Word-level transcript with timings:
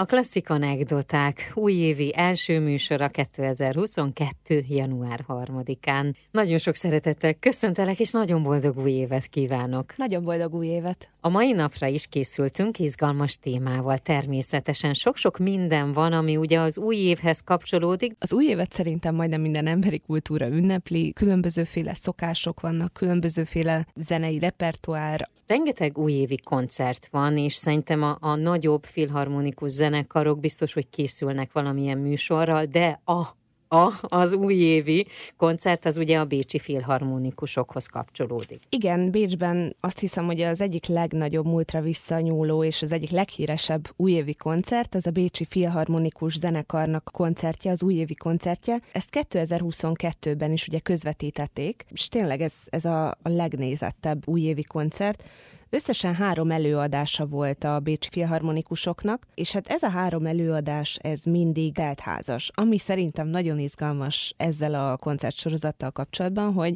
A 0.00 0.04
klasszik 0.04 0.50
anekdoták 0.50 1.52
újévi 1.54 2.12
első 2.16 2.60
műsora 2.60 3.08
2022. 3.08 4.64
január 4.68 5.24
3-án. 5.28 6.14
Nagyon 6.30 6.58
sok 6.58 6.74
szeretettel 6.74 7.34
köszöntelek, 7.34 8.00
és 8.00 8.10
nagyon 8.10 8.42
boldog 8.42 8.78
új 8.78 8.90
évet 8.90 9.26
kívánok. 9.26 9.96
Nagyon 9.96 10.24
boldog 10.24 10.54
új 10.54 10.66
évet. 10.66 11.08
A 11.20 11.28
mai 11.28 11.52
napra 11.52 11.86
is 11.86 12.06
készültünk 12.06 12.78
izgalmas 12.78 13.36
témával. 13.36 13.98
Természetesen 13.98 14.94
sok-sok 14.94 15.38
minden 15.38 15.92
van, 15.92 16.12
ami 16.12 16.36
ugye 16.36 16.60
az 16.60 16.78
új 16.78 16.96
évhez 16.96 17.40
kapcsolódik. 17.40 18.12
Az 18.18 18.32
új 18.32 18.44
évet 18.44 18.72
szerintem 18.72 19.14
majdnem 19.14 19.40
minden 19.40 19.66
emberi 19.66 19.98
kultúra 20.06 20.46
ünnepli, 20.46 21.12
különbözőféle 21.12 21.94
szokások 21.94 22.60
vannak, 22.60 22.92
különbözőféle 22.92 23.86
zenei 23.94 24.38
repertoár. 24.38 25.28
Rengeteg 25.46 25.98
újévi 25.98 26.38
koncert 26.44 27.08
van, 27.10 27.36
és 27.36 27.54
szerintem 27.54 28.02
a, 28.02 28.16
a 28.20 28.34
nagyobb 28.34 28.84
filharmonikus 28.84 29.70
zenekarok 29.88 30.40
biztos, 30.40 30.72
hogy 30.72 30.88
készülnek 30.88 31.52
valamilyen 31.52 31.98
műsorral, 31.98 32.64
de 32.64 33.00
a 33.04 33.36
a, 33.70 33.92
az 34.00 34.32
újévi 34.32 35.06
koncert 35.36 35.84
az 35.84 35.96
ugye 35.96 36.18
a 36.18 36.24
Bécsi 36.24 36.58
Filharmonikusokhoz 36.58 37.86
kapcsolódik. 37.86 38.62
Igen, 38.68 39.10
Bécsben 39.10 39.76
azt 39.80 39.98
hiszem, 39.98 40.24
hogy 40.24 40.40
az 40.40 40.60
egyik 40.60 40.86
legnagyobb 40.86 41.44
múltra 41.44 41.80
visszanyúló 41.80 42.64
és 42.64 42.82
az 42.82 42.92
egyik 42.92 43.10
leghíresebb 43.10 43.88
újévi 43.96 44.34
koncert, 44.34 44.94
az 44.94 45.06
a 45.06 45.10
Bécsi 45.10 45.44
Filharmonikus 45.44 46.38
Zenekarnak 46.38 47.10
koncertje, 47.12 47.70
az 47.70 47.82
újévi 47.82 48.14
koncertje. 48.14 48.80
Ezt 48.92 49.08
2022-ben 49.12 50.52
is 50.52 50.66
ugye 50.66 50.78
közvetítették, 50.78 51.84
és 51.90 52.08
tényleg 52.08 52.40
ez, 52.40 52.52
ez 52.66 52.84
a, 52.84 53.08
a 53.08 53.28
legnézettebb 53.28 54.28
újévi 54.28 54.64
koncert. 54.64 55.22
Összesen 55.70 56.14
három 56.14 56.50
előadása 56.50 57.26
volt 57.26 57.64
a 57.64 57.80
Bécsi 57.80 58.08
Filharmonikusoknak, 58.10 59.26
és 59.34 59.52
hát 59.52 59.68
ez 59.68 59.82
a 59.82 59.88
három 59.88 60.26
előadás, 60.26 60.98
ez 61.02 61.22
mindig 61.22 61.74
teltházas, 61.74 62.50
ami 62.54 62.78
szerintem 62.78 63.28
nagyon 63.28 63.58
izgalmas 63.58 64.34
ezzel 64.36 64.74
a 64.74 64.96
koncertsorozattal 64.96 65.90
kapcsolatban, 65.90 66.52
hogy 66.52 66.74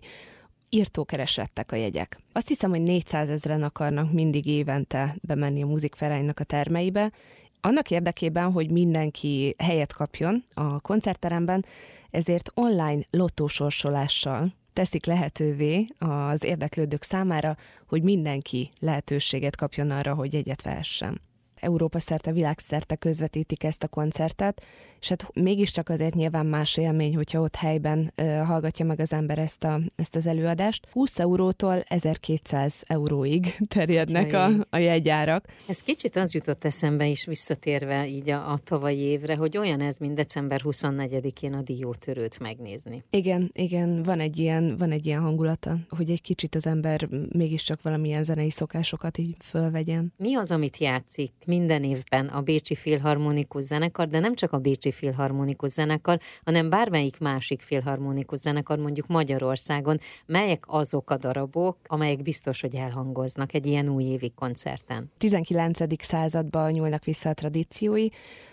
írtókeresettek 0.70 1.72
a 1.72 1.76
jegyek. 1.76 2.20
Azt 2.32 2.48
hiszem, 2.48 2.70
hogy 2.70 2.82
400 2.82 3.28
ezeren 3.28 3.62
akarnak 3.62 4.12
mindig 4.12 4.46
évente 4.46 5.16
bemenni 5.20 5.62
a 5.62 5.66
Muzikferánynak 5.66 6.40
a 6.40 6.44
termeibe, 6.44 7.12
annak 7.60 7.90
érdekében, 7.90 8.52
hogy 8.52 8.70
mindenki 8.70 9.54
helyet 9.58 9.92
kapjon 9.92 10.44
a 10.54 10.80
koncertteremben, 10.80 11.64
ezért 12.10 12.50
online 12.54 13.02
lottósorsolással 13.10 14.54
teszik 14.72 15.06
lehetővé 15.06 15.86
az 15.98 16.44
érdeklődők 16.44 17.02
számára, 17.02 17.56
hogy 17.86 18.02
mindenki 18.02 18.70
lehetőséget 18.78 19.56
kapjon 19.56 19.90
arra, 19.90 20.14
hogy 20.14 20.34
egyet 20.34 20.62
vehessen. 20.62 21.20
Európa 21.62 21.98
szerte, 21.98 22.32
világszerte 22.32 22.96
közvetítik 22.96 23.64
ezt 23.64 23.82
a 23.82 23.88
koncertet, 23.88 24.62
és 25.02 25.08
hát 25.08 25.30
mégiscsak 25.34 25.88
azért 25.88 26.14
nyilván 26.14 26.46
más 26.46 26.76
élmény, 26.76 27.14
hogyha 27.14 27.40
ott 27.40 27.54
helyben 27.54 28.12
hallgatja 28.46 28.84
meg 28.84 29.00
az 29.00 29.12
ember 29.12 29.38
ezt, 29.38 29.64
a, 29.64 29.80
ezt 29.96 30.16
az 30.16 30.26
előadást. 30.26 30.88
20 30.92 31.18
eurótól 31.18 31.80
1200 31.80 32.82
euróig 32.86 33.56
terjednek 33.74 34.32
a, 34.32 34.50
a 34.70 34.76
jegyárak. 34.76 35.44
Ez 35.66 35.78
kicsit 35.78 36.16
az 36.16 36.34
jutott 36.34 36.64
eszembe 36.64 37.06
is 37.06 37.24
visszatérve 37.24 38.08
így 38.08 38.30
a, 38.30 38.50
a 38.52 38.58
tavalyi 38.58 38.98
évre, 38.98 39.36
hogy 39.36 39.56
olyan 39.56 39.80
ez, 39.80 39.96
mint 39.96 40.14
december 40.14 40.60
24-én 40.64 41.54
a 41.54 41.62
diótörőt 41.62 42.38
megnézni. 42.38 43.04
Igen, 43.10 43.50
igen, 43.54 44.02
van 44.02 44.20
egy 44.20 44.38
ilyen, 44.38 44.76
van 44.76 44.90
egy 44.90 45.06
ilyen 45.06 45.20
hangulata, 45.20 45.76
hogy 45.88 46.10
egy 46.10 46.22
kicsit 46.22 46.54
az 46.54 46.66
ember 46.66 47.08
mégiscsak 47.32 47.82
valamilyen 47.82 48.24
zenei 48.24 48.50
szokásokat 48.50 49.18
így 49.18 49.36
fölvegyen. 49.40 50.12
Mi 50.16 50.34
az, 50.34 50.50
amit 50.50 50.78
játszik 50.78 51.32
minden 51.52 51.84
évben 51.84 52.26
a 52.26 52.40
Bécsi 52.40 52.74
Filharmonikus 52.74 53.64
Zenekar, 53.64 54.06
de 54.06 54.18
nem 54.18 54.34
csak 54.34 54.52
a 54.52 54.58
Bécsi 54.58 54.92
Filharmonikus 54.92 55.70
Zenekar, 55.70 56.18
hanem 56.44 56.70
bármelyik 56.70 57.18
másik 57.18 57.60
filharmonikus 57.60 58.38
zenekar 58.38 58.78
mondjuk 58.78 59.06
Magyarországon, 59.06 59.98
melyek 60.26 60.64
azok 60.66 61.10
a 61.10 61.16
darabok, 61.16 61.76
amelyek 61.86 62.22
biztos, 62.22 62.60
hogy 62.60 62.74
elhangoznak 62.74 63.54
egy 63.54 63.66
ilyen 63.66 63.88
újévi 63.88 64.32
koncerten. 64.34 65.10
19. 65.18 66.02
században 66.02 66.70
nyúlnak 66.70 67.04
vissza 67.04 67.28
a 67.28 67.34
tradíciói, 67.34 68.06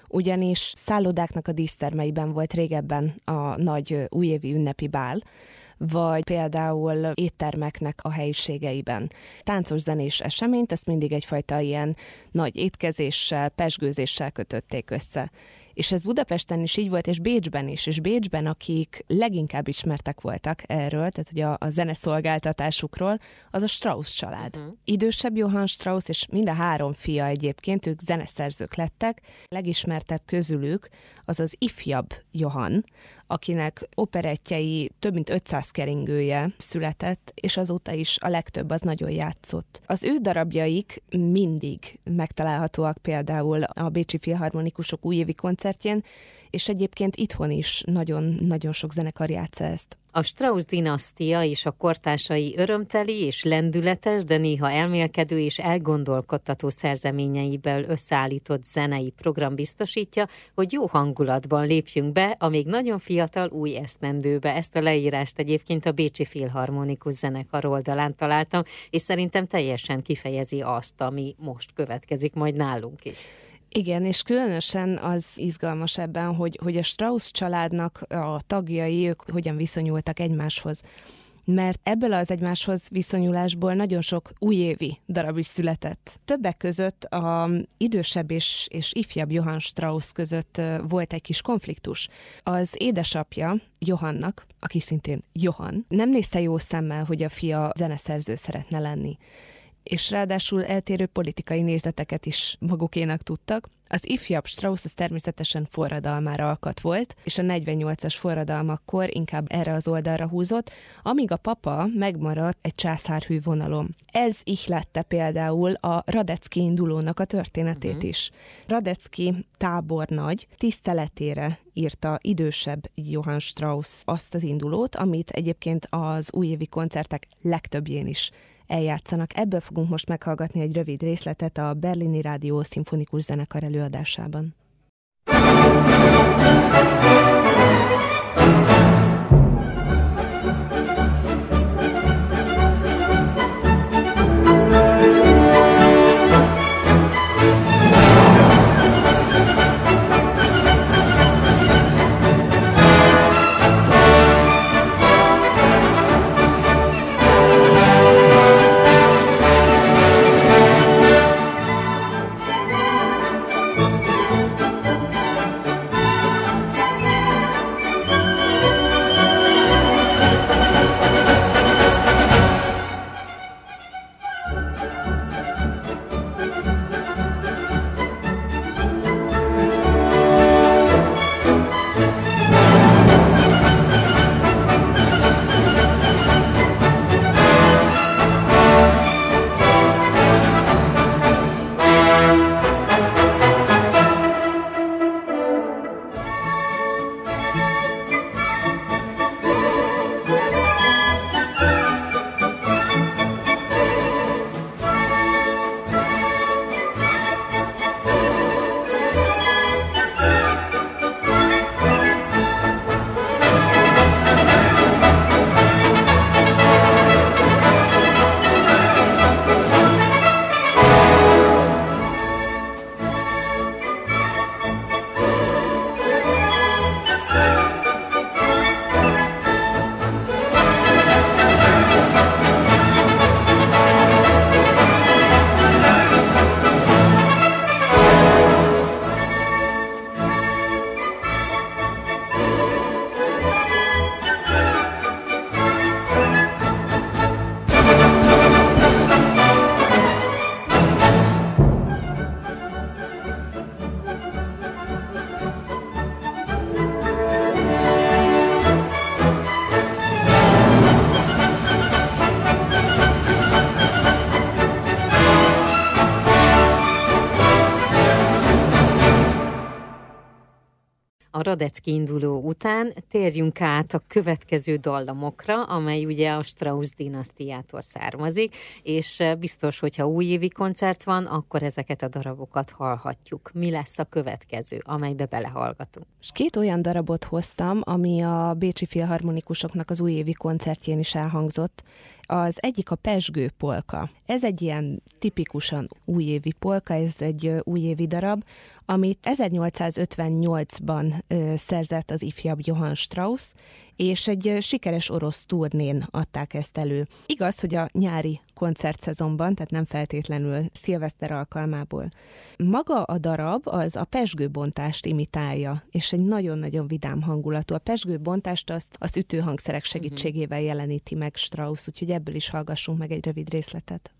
ugyanis 0.09 0.73
szállodáknak 0.75 1.47
a 1.47 1.51
dísztermeiben 1.51 2.33
volt 2.33 2.53
régebben 2.53 3.21
a 3.25 3.61
nagy 3.61 4.05
újévi 4.09 4.53
ünnepi 4.53 4.87
bál, 4.87 5.21
vagy 5.77 6.23
például 6.23 7.11
éttermeknek 7.13 7.99
a 8.01 8.11
helyiségeiben. 8.11 9.11
Táncos 9.43 9.81
zenés 9.81 10.19
eseményt, 10.19 10.71
ezt 10.71 10.85
mindig 10.85 11.11
egyfajta 11.11 11.59
ilyen 11.59 11.95
nagy 12.31 12.55
étkezéssel, 12.55 13.49
pesgőzéssel 13.49 14.31
kötötték 14.31 14.89
össze. 14.89 15.31
És 15.79 15.91
ez 15.91 16.01
Budapesten 16.01 16.61
is 16.61 16.77
így 16.77 16.89
volt, 16.89 17.07
és 17.07 17.19
Bécsben 17.19 17.67
is. 17.67 17.85
És 17.85 17.99
Bécsben, 17.99 18.45
akik 18.45 19.03
leginkább 19.07 19.67
ismertek 19.67 20.21
voltak 20.21 20.61
erről, 20.65 21.09
tehát 21.09 21.31
ugye 21.31 21.45
a, 21.45 21.57
a 21.59 21.69
zeneszolgáltatásukról, 21.69 23.19
az 23.51 23.63
a 23.63 23.67
Strauss 23.67 24.13
család. 24.15 24.55
Uh-huh. 24.55 24.73
Idősebb 24.83 25.37
Johann 25.37 25.65
Strauss, 25.65 26.07
és 26.07 26.25
mind 26.31 26.49
a 26.49 26.53
három 26.53 26.93
fia 26.93 27.25
egyébként, 27.25 27.85
ők 27.85 27.99
zeneszerzők 28.01 28.75
lettek. 28.75 29.21
Legismertebb 29.47 30.21
közülük 30.25 30.89
az 31.25 31.39
az 31.39 31.55
ifjabb 31.57 32.13
Johann, 32.31 32.79
akinek 33.31 33.89
operettjei 33.95 34.91
több 34.99 35.13
mint 35.13 35.29
500 35.29 35.69
keringője 35.69 36.53
született, 36.57 37.31
és 37.33 37.57
azóta 37.57 37.91
is 37.91 38.17
a 38.21 38.27
legtöbb 38.27 38.69
az 38.69 38.81
nagyon 38.81 39.09
játszott. 39.09 39.81
Az 39.85 40.03
ő 40.03 40.17
darabjaik 40.17 41.03
mindig 41.09 41.99
megtalálhatóak 42.03 42.97
például 42.97 43.63
a 43.63 43.89
Bécsi 43.89 44.17
Filharmonikusok 44.17 45.05
újévi 45.05 45.33
koncertjén, 45.33 46.03
és 46.49 46.69
egyébként 46.69 47.15
itthon 47.15 47.51
is 47.51 47.83
nagyon-nagyon 47.85 48.73
sok 48.73 48.93
zenekar 48.93 49.29
játsza 49.29 49.63
ezt. 49.63 49.97
A 50.11 50.21
Strauss 50.21 50.63
dinasztia 50.63 51.43
és 51.43 51.65
a 51.65 51.71
kortársai 51.71 52.53
örömteli 52.57 53.23
és 53.25 53.43
lendületes, 53.43 54.23
de 54.23 54.37
néha 54.37 54.71
elmélkedő 54.71 55.39
és 55.39 55.59
elgondolkodtató 55.59 56.69
szerzeményeiből 56.69 57.83
összeállított 57.83 58.63
zenei 58.63 59.09
program 59.09 59.55
biztosítja, 59.55 60.27
hogy 60.55 60.71
jó 60.71 60.87
hangulatban 60.87 61.67
lépjünk 61.67 62.11
be 62.11 62.35
a 62.39 62.47
még 62.47 62.65
nagyon 62.65 62.99
fiatal 62.99 63.49
új 63.49 63.75
esztendőbe. 63.75 64.55
Ezt 64.55 64.75
a 64.75 64.81
leírást 64.81 65.39
egyébként 65.39 65.85
a 65.85 65.91
Bécsi 65.91 66.25
Filharmonikus 66.25 67.13
Zenekar 67.13 67.65
oldalán 67.65 68.15
találtam, 68.15 68.63
és 68.89 69.01
szerintem 69.01 69.45
teljesen 69.45 70.01
kifejezi 70.01 70.61
azt, 70.61 71.01
ami 71.01 71.35
most 71.37 71.73
következik 71.73 72.33
majd 72.33 72.55
nálunk 72.55 73.05
is. 73.05 73.17
Igen, 73.69 74.05
és 74.05 74.21
különösen 74.21 74.97
az 74.97 75.25
izgalmas 75.35 75.97
ebben, 75.97 76.35
hogy, 76.35 76.59
hogy 76.63 76.77
a 76.77 76.83
Strauss 76.83 77.31
családnak 77.31 78.01
a 78.09 78.41
tagjai, 78.47 79.07
ők 79.07 79.31
hogyan 79.31 79.55
viszonyultak 79.55 80.19
egymáshoz 80.19 80.81
mert 81.53 81.79
ebből 81.83 82.13
az 82.13 82.31
egymáshoz 82.31 82.87
viszonyulásból 82.89 83.73
nagyon 83.73 84.01
sok 84.01 84.31
újévi 84.39 84.99
darab 85.07 85.37
is 85.37 85.45
született. 85.45 86.19
Többek 86.25 86.57
között 86.57 87.03
a 87.03 87.49
idősebb 87.77 88.31
és, 88.31 88.67
és 88.71 88.91
ifjabb 88.93 89.31
Johann 89.31 89.57
Strauss 89.57 90.11
között 90.11 90.61
volt 90.87 91.13
egy 91.13 91.21
kis 91.21 91.41
konfliktus. 91.41 92.07
Az 92.43 92.69
édesapja 92.73 93.55
Johannak, 93.79 94.45
aki 94.59 94.79
szintén 94.79 95.21
Johann, 95.33 95.79
nem 95.87 96.09
nézte 96.09 96.41
jó 96.41 96.57
szemmel, 96.57 97.03
hogy 97.03 97.23
a 97.23 97.29
fia 97.29 97.71
zeneszerző 97.77 98.35
szeretne 98.35 98.79
lenni 98.79 99.17
és 99.89 100.11
ráadásul 100.11 100.65
eltérő 100.65 101.05
politikai 101.05 101.61
nézeteket 101.61 102.25
is 102.25 102.57
magukénak 102.59 103.21
tudtak. 103.21 103.67
Az 103.87 104.09
ifjabb 104.09 104.45
Strauss 104.45 104.85
az 104.85 104.93
természetesen 104.93 105.65
forradalmára 105.69 106.49
alkat 106.49 106.79
volt, 106.79 107.15
és 107.23 107.37
a 107.37 107.41
48-as 107.41 108.15
forradalmakkor 108.17 109.15
inkább 109.15 109.45
erre 109.49 109.73
az 109.73 109.87
oldalra 109.87 110.27
húzott, 110.27 110.71
amíg 111.03 111.31
a 111.31 111.37
papa 111.37 111.87
megmaradt 111.93 112.57
egy 112.61 112.75
császárhű 112.75 113.39
vonalom. 113.43 113.87
Ez 114.11 114.39
ihlette 114.43 115.01
például 115.01 115.73
a 115.73 116.03
Radecki 116.05 116.59
indulónak 116.59 117.19
a 117.19 117.25
történetét 117.25 117.93
uh-huh. 117.93 118.09
is. 118.09 118.31
Radecki 118.67 119.45
tábornagy 119.57 120.47
tiszteletére 120.57 121.59
írta 121.73 122.17
idősebb 122.21 122.81
Johann 122.95 123.39
Strauss 123.39 124.01
azt 124.05 124.33
az 124.33 124.43
indulót, 124.43 124.95
amit 124.95 125.29
egyébként 125.29 125.87
az 125.89 126.33
újévi 126.33 126.67
koncertek 126.67 127.27
legtöbbjén 127.41 128.07
is 128.07 128.31
eljátszanak. 128.69 129.37
Ebből 129.37 129.59
fogunk 129.59 129.89
most 129.89 130.07
meghallgatni 130.07 130.61
egy 130.61 130.75
rövid 130.75 131.01
részletet 131.01 131.57
a 131.57 131.73
Berlini 131.73 132.21
Rádió 132.21 132.63
Szimfonikus 132.63 133.23
Zenekar 133.23 133.63
előadásában. 133.63 134.55
A 135.25 137.28
Radecki 271.49 271.91
induló 271.91 272.41
után 272.41 272.93
térjünk 273.09 273.61
át 273.61 273.93
a 273.93 274.03
következő 274.07 274.75
dallamokra, 274.75 275.63
amely 275.63 276.05
ugye 276.05 276.31
a 276.31 276.41
Strauss 276.41 276.89
dinasztiától 276.97 277.81
származik, 277.81 278.55
és 278.83 279.23
biztos, 279.39 279.79
hogyha 279.79 280.07
újévi 280.07 280.49
koncert 280.49 281.03
van, 281.03 281.25
akkor 281.25 281.63
ezeket 281.63 282.01
a 282.01 282.07
darabokat 282.07 282.71
hallhatjuk. 282.71 283.51
Mi 283.53 283.69
lesz 283.69 283.99
a 283.99 284.03
következő, 284.03 284.81
amelybe 284.85 285.25
belehallgatunk? 285.25 286.05
És 286.21 286.29
két 286.33 286.55
olyan 286.55 286.81
darabot 286.81 287.23
hoztam, 287.23 287.81
ami 287.83 288.21
a 288.21 288.53
Bécsi 288.57 288.85
Filharmonikusoknak 288.85 289.89
az 289.89 290.01
újévi 290.01 290.33
koncertjén 290.33 290.99
is 290.99 291.15
elhangzott. 291.15 291.83
Az 292.31 292.57
egyik 292.59 292.91
a 292.91 292.95
Pesgő 292.95 293.51
polka. 293.57 294.09
Ez 294.25 294.43
egy 294.43 294.61
ilyen 294.61 295.01
tipikusan 295.19 295.89
újévi 296.05 296.51
polka, 296.59 296.93
ez 296.93 297.15
egy 297.19 297.51
újévi 297.63 298.07
darab, 298.07 298.43
amit 298.85 299.19
1858-ban 299.23 301.13
szerzett 301.55 302.11
az 302.11 302.21
ifjabb 302.21 302.59
Johann 302.61 302.93
Strauss, 302.93 303.53
és 303.95 304.27
egy 304.27 304.57
sikeres 304.61 305.09
orosz 305.09 305.45
turnén 305.45 306.05
adták 306.11 306.53
ezt 306.53 306.77
elő. 306.77 307.07
Igaz, 307.25 307.59
hogy 307.59 307.75
a 307.75 307.89
nyári 307.91 308.39
koncertszezonban, 308.59 309.55
tehát 309.55 309.71
nem 309.71 309.85
feltétlenül 309.85 310.65
szilveszter 310.71 311.31
alkalmából. 311.31 312.07
Maga 312.57 313.03
a 313.03 313.17
darab 313.17 313.67
az 313.67 313.95
a 313.95 314.05
pesgőbontást 314.05 315.05
imitálja, 315.05 315.83
és 315.91 316.11
egy 316.13 316.25
nagyon-nagyon 316.25 316.87
vidám 316.87 317.21
hangulatú. 317.21 317.73
A 317.73 317.79
pesgőbontást 317.79 318.69
azt, 318.69 318.95
azt 318.99 319.15
ütőhangszerek 319.15 319.81
mhm. 319.81 319.89
segítségével 319.89 320.61
jeleníti 320.61 321.15
meg 321.15 321.35
Strauss, 321.35 321.87
úgyhogy 321.87 322.09
ebből 322.11 322.35
is 322.35 322.49
hallgassunk 322.49 322.97
meg 322.97 323.11
egy 323.11 323.25
rövid 323.25 323.49
részletet. 323.49 324.13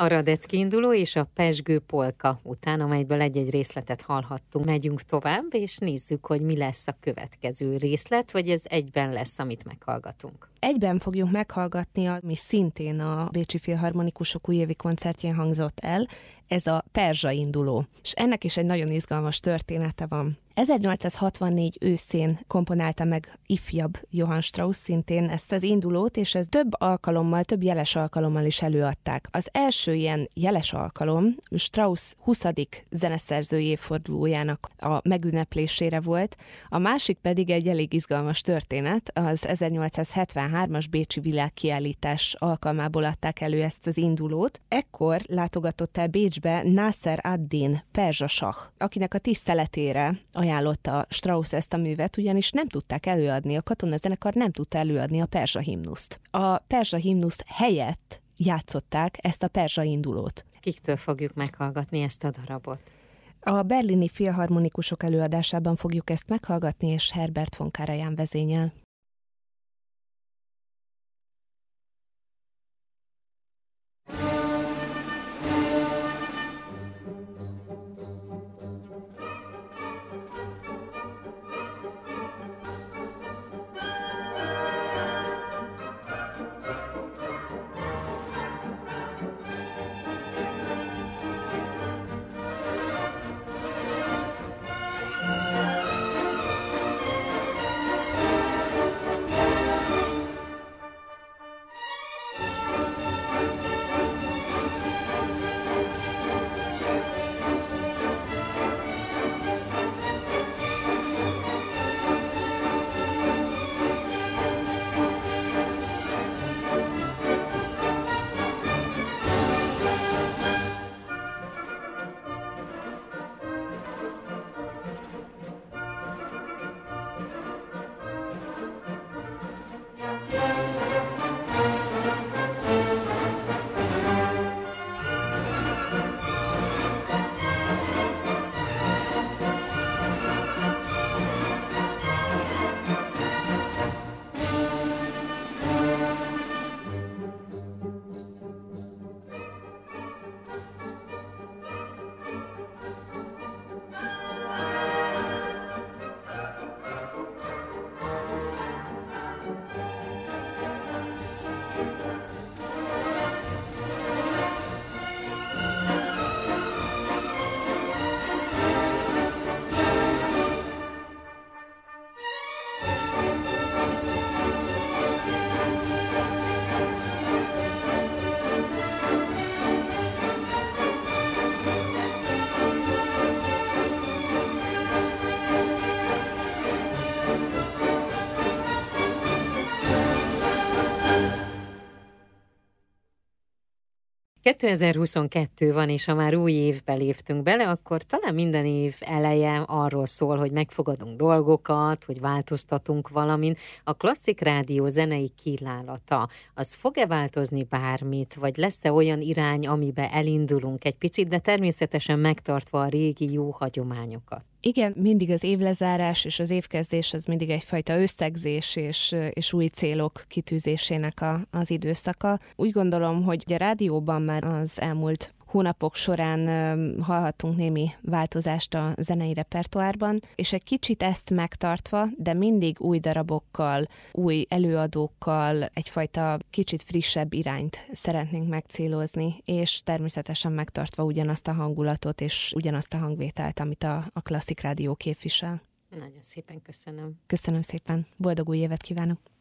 A 0.00 0.06
Radecki 0.06 0.56
induló 0.56 0.94
és 0.94 1.16
a 1.16 1.28
Pesgő 1.34 1.78
polka 1.78 2.40
után, 2.42 2.80
amelyből 2.80 3.20
egy-egy 3.20 3.50
részletet 3.50 4.00
hallhattunk. 4.00 4.64
Megyünk 4.64 5.02
tovább, 5.02 5.44
és 5.50 5.76
nézzük, 5.76 6.26
hogy 6.26 6.40
mi 6.40 6.56
lesz 6.56 6.86
a 6.86 6.96
következő 7.00 7.76
részlet, 7.76 8.30
vagy 8.30 8.48
ez 8.48 8.62
egyben 8.64 9.12
lesz, 9.12 9.38
amit 9.38 9.64
meghallgatunk. 9.64 10.48
Egyben 10.58 10.98
fogjuk 10.98 11.30
meghallgatni, 11.30 12.06
ami 12.06 12.36
szintén 12.36 13.00
a 13.00 13.28
Bécsi 13.32 13.58
Filharmonikusok 13.58 14.48
újévi 14.48 14.74
koncertjén 14.74 15.34
hangzott 15.34 15.80
el, 15.80 16.08
ez 16.50 16.66
a 16.66 16.84
Perzsa 16.92 17.30
induló. 17.30 17.86
És 18.02 18.12
ennek 18.12 18.44
is 18.44 18.56
egy 18.56 18.64
nagyon 18.64 18.88
izgalmas 18.88 19.40
története 19.40 20.06
van. 20.06 20.38
1864 20.54 21.76
őszén 21.80 22.38
komponálta 22.46 23.04
meg 23.04 23.38
ifjabb 23.46 23.98
Johann 24.10 24.40
Strauss 24.40 24.76
szintén 24.76 25.28
ezt 25.28 25.52
az 25.52 25.62
indulót, 25.62 26.16
és 26.16 26.34
ez 26.34 26.46
több 26.48 26.68
alkalommal, 26.70 27.44
több 27.44 27.62
jeles 27.62 27.96
alkalommal 27.96 28.44
is 28.44 28.62
előadták. 28.62 29.28
Az 29.30 29.48
első 29.52 29.94
ilyen 29.94 30.28
jeles 30.34 30.72
alkalom 30.72 31.34
Strauss 31.54 32.12
20. 32.18 32.42
zeneszerző 32.90 33.58
évfordulójának 33.60 34.70
a 34.78 35.08
megünneplésére 35.08 36.00
volt, 36.00 36.36
a 36.68 36.78
másik 36.78 37.18
pedig 37.18 37.50
egy 37.50 37.68
elég 37.68 37.92
izgalmas 37.92 38.40
történet, 38.40 39.10
az 39.14 39.44
1873-as 39.46 40.84
Bécsi 40.90 41.20
világkiállítás 41.20 42.36
alkalmából 42.38 43.04
adták 43.04 43.40
elő 43.40 43.62
ezt 43.62 43.86
az 43.86 43.96
indulót. 43.96 44.60
Ekkor 44.68 45.20
látogatott 45.26 45.96
el 45.96 46.06
Bécsbe 46.40 46.62
Nasser 46.62 47.20
ad-Din 47.22 47.82
perzsa 47.90 48.26
sah, 48.26 48.56
akinek 48.78 49.14
a 49.14 49.18
tiszteletére 49.18 50.20
ajánlotta 50.32 51.06
Strauss 51.08 51.52
ezt 51.52 51.72
a 51.72 51.76
művet, 51.76 52.16
ugyanis 52.16 52.50
nem 52.50 52.68
tudták 52.68 53.06
előadni, 53.06 53.56
a 53.56 53.62
katonazenekar 53.62 54.34
nem 54.34 54.50
tudta 54.50 54.78
előadni 54.78 55.20
a 55.20 55.26
perzsa 55.26 55.58
himnuszt. 55.58 56.20
A 56.30 56.58
perzsa 56.58 56.96
himnusz 56.96 57.42
helyett 57.46 58.20
játszották 58.36 59.16
ezt 59.20 59.42
a 59.42 59.48
perzsa 59.48 59.82
indulót. 59.82 60.44
Kiktől 60.60 60.96
fogjuk 60.96 61.34
meghallgatni 61.34 62.00
ezt 62.02 62.24
a 62.24 62.30
darabot? 62.30 62.82
A 63.40 63.62
berlini 63.62 64.08
filharmonikusok 64.08 65.02
előadásában 65.02 65.76
fogjuk 65.76 66.10
ezt 66.10 66.28
meghallgatni, 66.28 66.88
és 66.88 67.10
Herbert 67.12 67.56
von 67.56 67.70
Karajan 67.70 68.14
vezényel. 68.14 68.72
2022 194.56 195.72
van, 195.72 195.88
és 195.88 196.04
ha 196.04 196.14
már 196.14 196.34
új 196.34 196.52
évbe 196.52 196.92
léptünk 196.92 197.42
bele, 197.42 197.68
akkor 197.68 198.02
talán 198.02 198.34
minden 198.34 198.66
év 198.66 198.96
eleje 199.00 199.64
arról 199.66 200.06
szól, 200.06 200.36
hogy 200.36 200.52
megfogadunk 200.52 201.16
dolgokat, 201.16 202.04
hogy 202.04 202.20
változtatunk 202.20 203.08
valamin. 203.08 203.54
A 203.84 203.94
klasszik 203.94 204.40
rádió 204.40 204.88
zenei 204.88 205.30
kínálata, 205.42 206.28
az 206.54 206.74
fog-e 206.74 207.06
változni 207.06 207.62
bármit, 207.62 208.34
vagy 208.34 208.56
lesz-e 208.56 208.92
olyan 208.92 209.20
irány, 209.20 209.66
amibe 209.66 210.10
elindulunk 210.12 210.84
egy 210.84 210.96
picit, 210.96 211.28
de 211.28 211.38
természetesen 211.38 212.18
megtartva 212.18 212.80
a 212.80 212.88
régi 212.88 213.32
jó 213.32 213.50
hagyományokat? 213.50 214.44
Igen, 214.62 214.94
mindig 214.96 215.30
az 215.30 215.44
évlezárás 215.44 216.24
és 216.24 216.38
az 216.38 216.50
évkezdés 216.50 217.12
az 217.12 217.24
mindig 217.24 217.50
egyfajta 217.50 218.00
összegzés 218.00 218.76
és, 218.76 219.16
és 219.30 219.52
új 219.52 219.66
célok 219.66 220.24
kitűzésének 220.28 221.20
a, 221.20 221.46
az 221.50 221.70
időszaka. 221.70 222.38
Úgy 222.56 222.70
gondolom, 222.70 223.22
hogy 223.22 223.44
a 223.46 223.56
rádióban 223.56 224.22
már 224.22 224.44
az 224.44 224.80
elmúlt 224.80 225.34
hónapok 225.50 225.94
során 225.94 226.40
hallhattunk 227.00 227.56
némi 227.56 227.90
változást 228.00 228.74
a 228.74 228.94
zenei 228.98 229.34
repertoárban, 229.34 230.20
és 230.34 230.52
egy 230.52 230.64
kicsit 230.64 231.02
ezt 231.02 231.30
megtartva, 231.30 232.06
de 232.16 232.34
mindig 232.34 232.80
új 232.80 232.98
darabokkal, 232.98 233.88
új 234.12 234.46
előadókkal, 234.48 235.70
egyfajta 235.74 236.38
kicsit 236.50 236.82
frissebb 236.82 237.32
irányt 237.32 237.78
szeretnénk 237.92 238.48
megcélozni, 238.48 239.42
és 239.44 239.82
természetesen 239.84 240.52
megtartva 240.52 241.04
ugyanazt 241.04 241.48
a 241.48 241.52
hangulatot 241.52 242.20
és 242.20 242.52
ugyanazt 242.56 242.94
a 242.94 242.98
hangvételt, 242.98 243.60
amit 243.60 243.82
a, 243.82 244.04
a 244.12 244.20
klasszik 244.20 244.60
rádió 244.60 244.94
képvisel. 244.94 245.62
Nagyon 245.98 246.22
szépen 246.22 246.62
köszönöm. 246.62 247.18
Köszönöm 247.26 247.62
szépen. 247.62 248.06
Boldog 248.16 248.48
új 248.48 248.58
évet 248.58 248.82
kívánok! 248.82 249.18